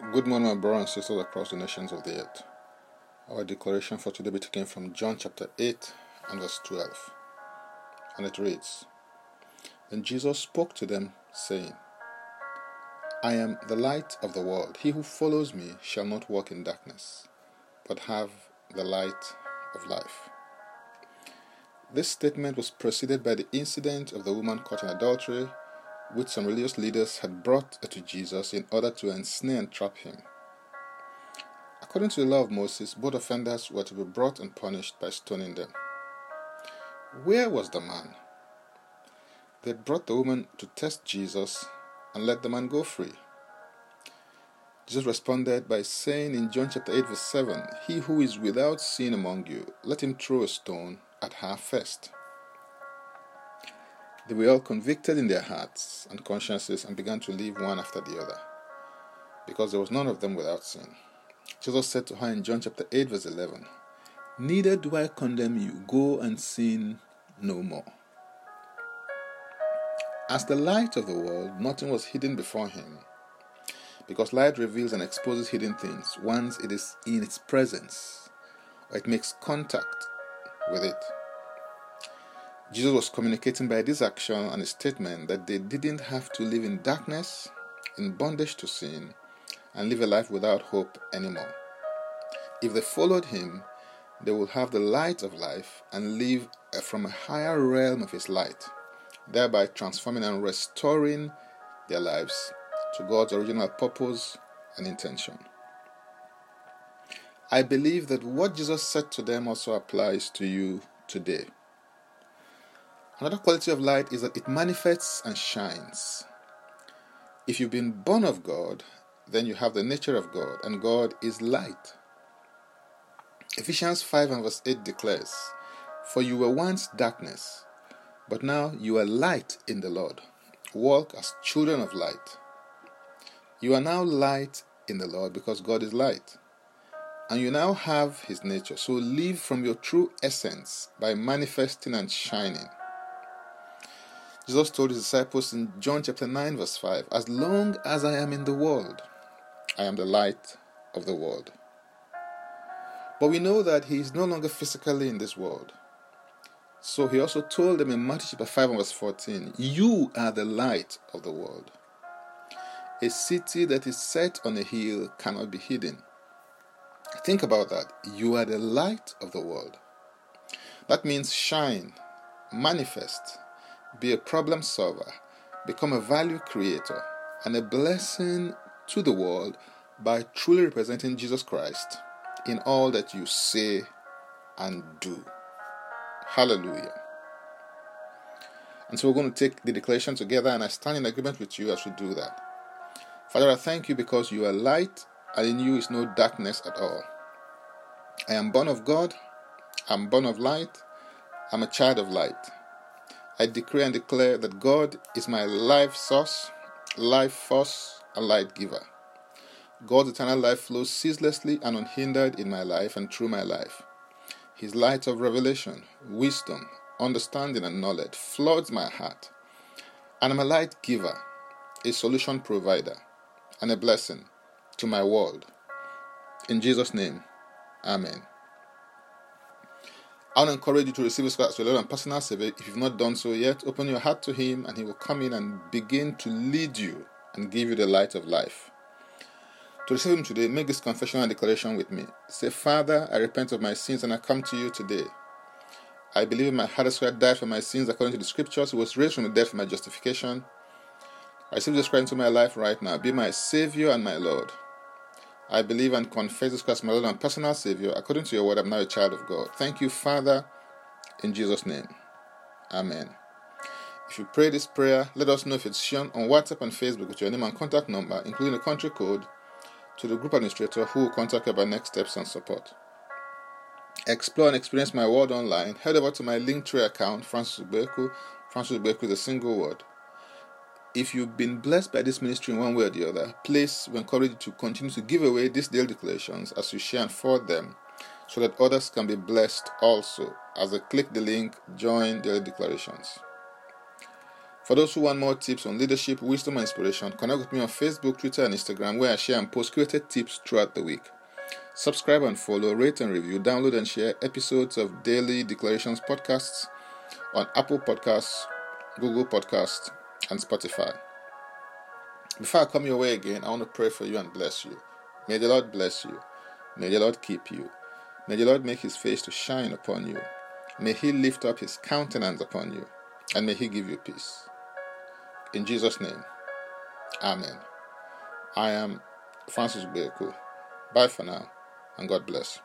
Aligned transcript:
Good 0.00 0.26
morning, 0.26 0.48
my 0.48 0.56
brothers 0.56 0.80
and 0.80 0.88
sisters 0.88 1.20
across 1.20 1.50
the 1.50 1.56
nations 1.56 1.92
of 1.92 2.02
the 2.02 2.20
earth. 2.20 2.42
Our 3.30 3.44
declaration 3.44 3.96
for 3.96 4.10
today 4.10 4.30
be 4.30 4.40
taken 4.40 4.66
from 4.66 4.92
John 4.92 5.16
chapter 5.16 5.48
8 5.56 5.92
and 6.30 6.40
verse 6.40 6.60
12. 6.64 7.12
And 8.16 8.26
it 8.26 8.36
reads 8.36 8.86
Then 9.90 10.02
Jesus 10.02 10.40
spoke 10.40 10.74
to 10.74 10.86
them, 10.86 11.12
saying, 11.32 11.74
I 13.22 13.34
am 13.34 13.56
the 13.68 13.76
light 13.76 14.16
of 14.20 14.32
the 14.32 14.42
world. 14.42 14.78
He 14.82 14.90
who 14.90 15.04
follows 15.04 15.54
me 15.54 15.74
shall 15.80 16.04
not 16.04 16.28
walk 16.28 16.50
in 16.50 16.64
darkness, 16.64 17.28
but 17.86 18.00
have 18.00 18.30
the 18.74 18.84
light 18.84 19.36
of 19.76 19.86
life. 19.88 20.28
This 21.94 22.08
statement 22.08 22.56
was 22.56 22.70
preceded 22.70 23.22
by 23.22 23.36
the 23.36 23.46
incident 23.52 24.12
of 24.12 24.24
the 24.24 24.32
woman 24.32 24.58
caught 24.58 24.82
in 24.82 24.88
adultery 24.88 25.48
which 26.12 26.28
some 26.28 26.46
religious 26.46 26.76
leaders 26.76 27.18
had 27.18 27.42
brought 27.42 27.72
to 27.82 28.00
Jesus 28.00 28.52
in 28.52 28.66
order 28.70 28.90
to 28.90 29.10
ensnare 29.10 29.58
and 29.58 29.70
trap 29.70 29.96
him. 29.98 30.18
According 31.82 32.10
to 32.10 32.20
the 32.20 32.26
law 32.26 32.42
of 32.42 32.50
Moses, 32.50 32.94
both 32.94 33.14
offenders 33.14 33.70
were 33.70 33.84
to 33.84 33.94
be 33.94 34.02
brought 34.02 34.40
and 34.40 34.54
punished 34.54 34.98
by 35.00 35.10
stoning 35.10 35.54
them. 35.54 35.68
Where 37.24 37.48
was 37.48 37.70
the 37.70 37.80
man? 37.80 38.14
They 39.62 39.72
brought 39.72 40.06
the 40.06 40.16
woman 40.16 40.48
to 40.58 40.66
test 40.74 41.04
Jesus 41.04 41.64
and 42.14 42.26
let 42.26 42.42
the 42.42 42.48
man 42.48 42.68
go 42.68 42.82
free. 42.82 43.12
Jesus 44.86 45.06
responded 45.06 45.66
by 45.68 45.80
saying 45.82 46.34
in 46.34 46.50
John 46.50 46.68
chapter 46.70 46.92
8, 46.92 47.06
verse 47.06 47.20
7, 47.20 47.62
He 47.86 48.00
who 48.00 48.20
is 48.20 48.38
without 48.38 48.80
sin 48.80 49.14
among 49.14 49.46
you, 49.46 49.72
let 49.82 50.02
him 50.02 50.14
throw 50.14 50.42
a 50.42 50.48
stone 50.48 50.98
at 51.22 51.34
her 51.34 51.56
first. 51.56 52.10
They 54.28 54.34
were 54.34 54.48
all 54.48 54.60
convicted 54.60 55.18
in 55.18 55.28
their 55.28 55.42
hearts 55.42 56.08
and 56.10 56.24
consciences 56.24 56.84
and 56.84 56.96
began 56.96 57.20
to 57.20 57.32
live 57.32 57.60
one 57.60 57.78
after 57.78 58.00
the 58.00 58.18
other, 58.18 58.38
because 59.46 59.70
there 59.70 59.80
was 59.80 59.90
none 59.90 60.06
of 60.06 60.20
them 60.20 60.34
without 60.34 60.64
sin. 60.64 60.86
Jesus 61.60 61.86
said 61.86 62.06
to 62.06 62.16
her 62.16 62.30
in 62.30 62.42
John 62.42 62.60
chapter 62.60 62.86
8, 62.90 63.08
verse 63.10 63.26
11, 63.26 63.66
Neither 64.38 64.76
do 64.76 64.96
I 64.96 65.08
condemn 65.08 65.58
you, 65.58 65.84
go 65.86 66.20
and 66.20 66.40
sin 66.40 66.98
no 67.40 67.62
more. 67.62 67.84
As 70.30 70.46
the 70.46 70.56
light 70.56 70.96
of 70.96 71.06
the 71.06 71.18
world, 71.18 71.60
nothing 71.60 71.90
was 71.90 72.06
hidden 72.06 72.34
before 72.34 72.68
him, 72.68 72.98
because 74.08 74.32
light 74.32 74.56
reveals 74.56 74.92
and 74.94 75.02
exposes 75.02 75.48
hidden 75.48 75.74
things 75.74 76.16
once 76.22 76.58
it 76.60 76.72
is 76.72 76.96
in 77.06 77.22
its 77.22 77.38
presence 77.38 78.30
or 78.90 78.98
it 78.98 79.06
makes 79.06 79.34
contact 79.40 80.06
with 80.72 80.84
it. 80.84 81.04
Jesus 82.74 82.92
was 82.92 83.08
communicating 83.08 83.68
by 83.68 83.82
this 83.82 84.02
action 84.02 84.34
and 84.34 84.60
a 84.60 84.66
statement 84.66 85.28
that 85.28 85.46
they 85.46 85.58
didn't 85.58 86.00
have 86.00 86.32
to 86.32 86.42
live 86.42 86.64
in 86.64 86.82
darkness, 86.82 87.48
in 87.98 88.10
bondage 88.10 88.56
to 88.56 88.66
sin, 88.66 89.14
and 89.76 89.88
live 89.88 90.00
a 90.00 90.08
life 90.08 90.28
without 90.28 90.60
hope 90.60 90.98
anymore. 91.12 91.54
If 92.60 92.74
they 92.74 92.80
followed 92.80 93.26
him, 93.26 93.62
they 94.24 94.32
would 94.32 94.48
have 94.48 94.72
the 94.72 94.80
light 94.80 95.22
of 95.22 95.34
life 95.34 95.84
and 95.92 96.18
live 96.18 96.48
uh, 96.76 96.80
from 96.80 97.06
a 97.06 97.10
higher 97.10 97.64
realm 97.64 98.02
of 98.02 98.10
his 98.10 98.28
light, 98.28 98.64
thereby 99.28 99.66
transforming 99.66 100.24
and 100.24 100.42
restoring 100.42 101.30
their 101.88 102.00
lives 102.00 102.52
to 102.96 103.04
God's 103.04 103.32
original 103.32 103.68
purpose 103.68 104.36
and 104.76 104.88
intention. 104.88 105.38
I 107.52 107.62
believe 107.62 108.08
that 108.08 108.24
what 108.24 108.56
Jesus 108.56 108.82
said 108.82 109.12
to 109.12 109.22
them 109.22 109.46
also 109.46 109.74
applies 109.74 110.28
to 110.30 110.44
you 110.44 110.80
today. 111.06 111.46
Another 113.20 113.36
quality 113.36 113.70
of 113.70 113.80
light 113.80 114.12
is 114.12 114.22
that 114.22 114.36
it 114.36 114.48
manifests 114.48 115.22
and 115.24 115.38
shines. 115.38 116.24
If 117.46 117.60
you've 117.60 117.70
been 117.70 117.92
born 117.92 118.24
of 118.24 118.42
God, 118.42 118.82
then 119.30 119.46
you 119.46 119.54
have 119.54 119.74
the 119.74 119.84
nature 119.84 120.16
of 120.16 120.32
God, 120.32 120.58
and 120.64 120.80
God 120.82 121.14
is 121.22 121.40
light. 121.40 121.94
Ephesians 123.56 124.02
5 124.02 124.30
and 124.32 124.42
verse 124.42 124.60
8 124.66 124.84
declares, 124.84 125.32
For 126.12 126.22
you 126.22 126.36
were 126.36 126.50
once 126.50 126.88
darkness, 126.96 127.64
but 128.28 128.42
now 128.42 128.72
you 128.78 128.98
are 128.98 129.04
light 129.04 129.58
in 129.68 129.80
the 129.80 129.90
Lord. 129.90 130.20
Walk 130.74 131.14
as 131.16 131.34
children 131.42 131.80
of 131.80 131.94
light. 131.94 132.38
You 133.60 133.74
are 133.74 133.80
now 133.80 134.02
light 134.02 134.64
in 134.88 134.98
the 134.98 135.06
Lord 135.06 135.32
because 135.32 135.60
God 135.60 135.84
is 135.84 135.94
light. 135.94 136.36
And 137.30 137.40
you 137.40 137.52
now 137.52 137.74
have 137.74 138.20
His 138.24 138.42
nature. 138.42 138.76
So 138.76 138.92
live 138.94 139.38
from 139.38 139.64
your 139.64 139.76
true 139.76 140.10
essence 140.22 140.88
by 140.98 141.14
manifesting 141.14 141.94
and 141.94 142.10
shining. 142.10 142.68
Jesus 144.46 144.70
told 144.70 144.90
his 144.90 144.98
disciples 144.98 145.54
in 145.54 145.72
John 145.80 146.02
chapter 146.02 146.26
9, 146.26 146.58
verse 146.58 146.76
5 146.76 147.06
As 147.10 147.28
long 147.30 147.76
as 147.84 148.04
I 148.04 148.18
am 148.18 148.32
in 148.32 148.44
the 148.44 148.52
world, 148.52 149.00
I 149.78 149.84
am 149.84 149.96
the 149.96 150.04
light 150.04 150.58
of 150.94 151.06
the 151.06 151.14
world. 151.14 151.50
But 153.20 153.28
we 153.28 153.38
know 153.38 153.62
that 153.62 153.86
he 153.86 154.00
is 154.00 154.14
no 154.14 154.26
longer 154.26 154.50
physically 154.50 155.08
in 155.08 155.16
this 155.16 155.36
world. 155.36 155.72
So 156.82 157.08
he 157.08 157.20
also 157.20 157.40
told 157.40 157.78
them 157.78 157.90
in 157.90 158.06
Matthew 158.06 158.30
chapter 158.32 158.44
5 158.44 158.70
verse 158.70 158.92
14, 158.92 159.54
You 159.56 160.12
are 160.14 160.30
the 160.30 160.44
light 160.44 160.98
of 161.14 161.22
the 161.22 161.32
world. 161.32 161.70
A 163.00 163.08
city 163.08 163.64
that 163.64 163.86
is 163.86 163.96
set 163.96 164.40
on 164.44 164.58
a 164.58 164.62
hill 164.62 165.08
cannot 165.18 165.50
be 165.50 165.58
hidden. 165.58 166.02
Think 167.24 167.42
about 167.42 167.70
that. 167.70 167.86
You 168.14 168.34
are 168.34 168.44
the 168.44 168.58
light 168.58 169.14
of 169.22 169.32
the 169.32 169.40
world. 169.40 169.78
That 170.88 171.06
means 171.06 171.32
shine, 171.32 171.94
manifest, 172.52 173.38
be 174.00 174.12
a 174.12 174.18
problem 174.18 174.62
solver, 174.62 175.12
become 175.66 175.92
a 175.92 176.00
value 176.00 176.38
creator, 176.38 177.02
and 177.44 177.56
a 177.56 177.62
blessing 177.62 178.54
to 178.88 179.02
the 179.02 179.12
world 179.12 179.56
by 180.00 180.22
truly 180.34 180.64
representing 180.64 181.16
Jesus 181.16 181.42
Christ 181.42 181.98
in 182.46 182.58
all 182.60 182.90
that 182.90 183.14
you 183.14 183.26
say 183.26 183.82
and 184.58 184.82
do. 185.00 185.24
Hallelujah. 186.26 187.00
And 188.88 188.98
so 188.98 189.08
we're 189.08 189.14
going 189.14 189.32
to 189.32 189.48
take 189.48 189.62
the 189.62 189.72
declaration 189.72 190.14
together, 190.14 190.50
and 190.50 190.62
I 190.62 190.68
stand 190.68 190.96
in 190.98 191.06
agreement 191.06 191.40
with 191.40 191.58
you 191.58 191.72
as 191.72 191.84
we 191.84 191.92
do 191.92 192.14
that. 192.14 192.40
Father, 193.30 193.50
I 193.50 193.56
thank 193.56 193.88
you 193.88 193.94
because 193.94 194.30
you 194.30 194.44
are 194.46 194.52
light, 194.52 195.06
and 195.36 195.46
in 195.46 195.58
you 195.58 195.76
is 195.76 195.90
no 195.90 196.06
darkness 196.16 196.62
at 196.66 196.76
all. 196.76 197.02
I 198.28 198.34
am 198.34 198.52
born 198.52 198.68
of 198.68 198.84
God, 198.84 199.14
I'm 199.88 200.08
born 200.08 200.24
of 200.24 200.38
light, 200.38 200.78
I'm 201.52 201.62
a 201.62 201.66
child 201.66 201.98
of 201.98 202.08
light. 202.08 202.36
I 203.38 203.46
decree 203.46 203.82
and 203.82 203.92
declare 203.92 204.38
that 204.38 204.60
God 204.60 204.96
is 205.16 205.26
my 205.26 205.44
life 205.44 205.96
source, 205.96 206.50
life 206.96 207.32
force, 207.32 208.00
and 208.14 208.26
light 208.26 208.54
giver. 208.54 208.86
God's 209.86 210.10
eternal 210.10 210.38
life 210.38 210.60
flows 210.60 210.90
ceaselessly 210.90 211.58
and 211.62 211.76
unhindered 211.76 212.38
in 212.38 212.48
my 212.48 212.62
life 212.62 212.96
and 212.96 213.12
through 213.12 213.28
my 213.28 213.42
life. 213.42 213.82
His 214.54 214.74
light 214.74 215.08
of 215.08 215.20
revelation, 215.20 215.82
wisdom, 216.08 216.68
understanding, 217.00 217.64
and 217.64 217.80
knowledge 217.80 218.14
floods 218.14 218.70
my 218.70 218.88
heart. 218.88 219.30
And 220.22 220.32
I'm 220.32 220.38
a 220.38 220.44
light 220.44 220.76
giver, 220.82 221.18
a 221.84 221.92
solution 221.92 222.40
provider, 222.40 222.96
and 223.60 223.72
a 223.72 223.76
blessing 223.76 224.24
to 224.76 224.86
my 224.86 225.02
world. 225.02 225.44
In 226.48 226.60
Jesus' 226.60 226.94
name, 226.94 227.22
Amen. 227.84 228.22
I 230.36 230.40
want 230.40 230.48
to 230.48 230.54
encourage 230.54 230.86
you 230.86 230.92
to 230.94 231.02
receive 231.04 231.26
His 231.26 231.36
Christ 231.36 231.52
as 231.52 231.58
your 231.58 231.68
Lord 231.68 231.78
and 231.78 231.88
personal 231.88 232.20
Savior. 232.20 232.50
If 232.58 232.66
you've 232.66 232.76
not 232.76 232.98
done 232.98 233.14
so 233.14 233.30
yet, 233.30 233.62
open 233.66 233.86
your 233.86 234.00
heart 234.00 234.20
to 234.24 234.32
Him 234.32 234.66
and 234.66 234.76
He 234.76 234.82
will 234.82 234.94
come 234.94 235.22
in 235.22 235.32
and 235.32 235.60
begin 235.70 236.16
to 236.16 236.28
lead 236.28 236.76
you 236.76 237.06
and 237.34 237.52
give 237.52 237.68
you 237.68 237.76
the 237.76 237.86
light 237.86 238.16
of 238.16 238.26
life. 238.26 238.72
To 239.86 239.94
receive 239.94 240.18
Him 240.18 240.24
today, 240.24 240.48
make 240.48 240.66
this 240.66 240.80
confession 240.80 241.20
and 241.20 241.28
declaration 241.28 241.76
with 241.76 241.92
me. 241.92 242.06
Say, 242.28 242.50
Father, 242.50 243.08
I 243.12 243.18
repent 243.18 243.52
of 243.52 243.62
my 243.62 243.74
sins 243.74 244.02
and 244.02 244.12
I 244.12 244.16
come 244.16 244.42
to 244.42 244.56
you 244.56 244.70
today. 244.70 245.04
I 246.16 246.24
believe 246.24 246.48
in 246.48 246.56
my 246.56 246.66
heart 246.66 246.86
that 246.86 246.98
Christ 246.98 247.18
died 247.20 247.38
for 247.38 247.46
my 247.46 247.60
sins 247.60 247.88
according 247.88 248.14
to 248.14 248.18
the 248.18 248.24
scriptures. 248.24 248.72
He 248.72 248.76
was 248.76 248.96
raised 248.96 249.14
from 249.14 249.24
the 249.24 249.30
dead 249.30 249.46
for 249.46 249.56
my 249.56 249.66
justification. 249.66 250.44
I 251.52 251.56
receive 251.56 251.74
Jesus 251.74 251.88
Christ 251.88 252.00
into 252.02 252.16
my 252.16 252.28
life 252.28 252.56
right 252.56 252.80
now. 252.82 252.98
Be 252.98 253.12
my 253.12 253.30
Savior 253.30 253.90
and 253.90 254.02
my 254.02 254.16
Lord. 254.16 254.50
I 255.50 255.62
believe 255.62 255.92
and 255.92 256.10
confess 256.10 256.52
this 256.52 256.62
Christ, 256.62 256.84
my 256.84 256.92
Lord 256.92 257.04
and 257.04 257.20
personal 257.20 257.54
Savior. 257.54 257.92
According 257.94 258.24
to 258.24 258.36
your 258.36 258.44
word, 258.46 258.58
I'm 258.58 258.70
now 258.70 258.78
a 258.78 258.86
child 258.86 259.12
of 259.12 259.26
God. 259.26 259.48
Thank 259.56 259.80
you, 259.80 259.90
Father, 259.90 260.44
in 261.22 261.34
Jesus' 261.34 261.66
name. 261.66 261.86
Amen. 262.72 263.10
If 264.10 264.18
you 264.18 264.28
pray 264.32 264.50
this 264.50 264.66
prayer, 264.66 265.08
let 265.14 265.28
us 265.28 265.44
know 265.44 265.54
if 265.54 265.66
it's 265.66 265.80
shown 265.80 266.10
on 266.14 266.28
WhatsApp 266.28 266.62
and 266.62 266.72
Facebook 266.72 267.08
with 267.08 267.20
your 267.20 267.30
name 267.30 267.42
and 267.42 267.54
contact 267.54 267.88
number, 267.88 268.22
including 268.24 268.52
the 268.52 268.58
country 268.58 268.90
code, 268.90 269.24
to 269.98 270.06
the 270.06 270.16
group 270.16 270.32
administrator 270.32 270.86
who 270.86 271.00
will 271.00 271.10
contact 271.10 271.46
you 271.46 271.52
about 271.52 271.68
next 271.68 271.88
steps 271.88 272.16
and 272.16 272.26
support. 272.26 272.72
Explore 274.06 274.48
and 274.48 274.56
experience 274.56 274.92
my 274.92 275.06
word 275.06 275.30
online. 275.30 275.74
Head 275.76 275.96
over 275.96 276.10
to 276.10 276.22
my 276.22 276.38
Linktree 276.38 276.84
account, 276.84 277.24
Francis 277.24 277.64
Ubeku. 277.64 278.10
Francis 278.50 278.78
Ubeku 278.78 279.04
is 279.04 279.12
a 279.12 279.16
single 279.16 279.58
word 279.58 279.82
if 280.94 281.12
you've 281.14 281.36
been 281.36 281.58
blessed 281.58 281.92
by 281.92 282.02
this 282.02 282.22
ministry 282.22 282.54
in 282.54 282.60
one 282.60 282.74
way 282.74 282.84
or 282.84 282.90
the 282.90 283.08
other, 283.08 283.34
please 283.44 283.88
we 283.90 283.98
encourage 283.98 284.30
you 284.30 284.36
to 284.36 284.52
continue 284.52 284.92
to 284.92 285.00
give 285.00 285.22
away 285.22 285.48
these 285.48 285.68
daily 285.68 285.88
declarations 285.88 286.52
as 286.52 286.72
you 286.72 286.78
share 286.78 287.02
and 287.02 287.10
forward 287.10 287.48
them 287.48 287.74
so 288.28 288.40
that 288.40 288.58
others 288.60 288.90
can 288.90 289.06
be 289.06 289.16
blessed 289.16 289.70
also 289.82 290.34
as 290.56 290.70
they 290.70 290.78
click 290.78 291.12
the 291.12 291.20
link 291.20 291.56
join 291.76 292.20
daily 292.20 292.40
declarations 292.40 293.18
For 294.64 294.76
those 294.76 294.94
who 294.94 295.02
want 295.02 295.18
more 295.18 295.34
tips 295.34 295.66
on 295.66 295.78
leadership, 295.78 296.22
wisdom, 296.22 296.56
and 296.56 296.62
inspiration, 296.62 297.12
connect 297.12 297.38
with 297.38 297.52
me 297.52 297.60
on 297.60 297.68
Facebook, 297.68 298.16
Twitter, 298.16 298.44
and 298.44 298.54
Instagram, 298.54 298.98
where 298.98 299.12
I 299.12 299.16
share 299.16 299.38
and 299.38 299.52
post 299.52 299.74
created 299.74 300.08
tips 300.08 300.40
throughout 300.46 300.74
the 300.74 300.82
week. 300.82 301.02
Subscribe 301.74 302.22
and 302.22 302.38
follow, 302.38 302.72
rate 302.72 303.02
and 303.02 303.12
review, 303.12 303.40
download 303.40 303.76
and 303.76 303.86
share 303.86 304.14
episodes 304.22 304.78
of 304.78 305.02
Daily 305.02 305.42
Declarations 305.44 306.00
podcasts 306.00 306.66
on 307.34 307.46
Apple 307.54 307.78
Podcasts, 307.78 308.44
Google 308.98 309.26
Podcasts, 309.26 309.90
and 310.30 310.40
Spotify. 310.40 310.96
Before 312.38 312.62
I 312.62 312.66
come 312.66 312.86
your 312.86 312.98
way 312.98 313.14
again, 313.14 313.44
I 313.44 313.50
want 313.50 313.62
to 313.62 313.66
pray 313.66 313.90
for 313.90 314.06
you 314.06 314.18
and 314.18 314.32
bless 314.32 314.64
you. 314.64 314.78
May 315.28 315.38
the 315.38 315.48
Lord 315.48 315.72
bless 315.72 316.04
you. 316.04 316.20
May 316.76 316.90
the 316.90 317.00
Lord 317.00 317.22
keep 317.22 317.50
you. 317.50 317.70
May 318.28 318.36
the 318.36 318.44
Lord 318.46 318.64
make 318.64 318.80
his 318.80 318.96
face 318.96 319.22
to 319.22 319.30
shine 319.30 319.72
upon 319.72 320.06
you. 320.06 320.18
May 320.80 320.94
he 320.94 321.12
lift 321.12 321.44
up 321.44 321.60
his 321.60 321.78
countenance 321.78 322.40
upon 322.40 322.72
you. 322.72 322.86
And 323.36 323.46
may 323.46 323.54
he 323.54 323.68
give 323.68 323.88
you 323.88 323.96
peace. 323.98 324.48
In 325.54 325.64
Jesus' 325.66 326.00
name, 326.00 326.24
Amen. 327.22 327.56
I 328.56 328.72
am 328.72 329.00
Francis 329.50 329.84
Beku. 329.86 330.34
Bye 330.94 331.08
for 331.08 331.24
now, 331.24 331.50
and 331.98 332.08
God 332.08 332.26
bless. 332.26 332.60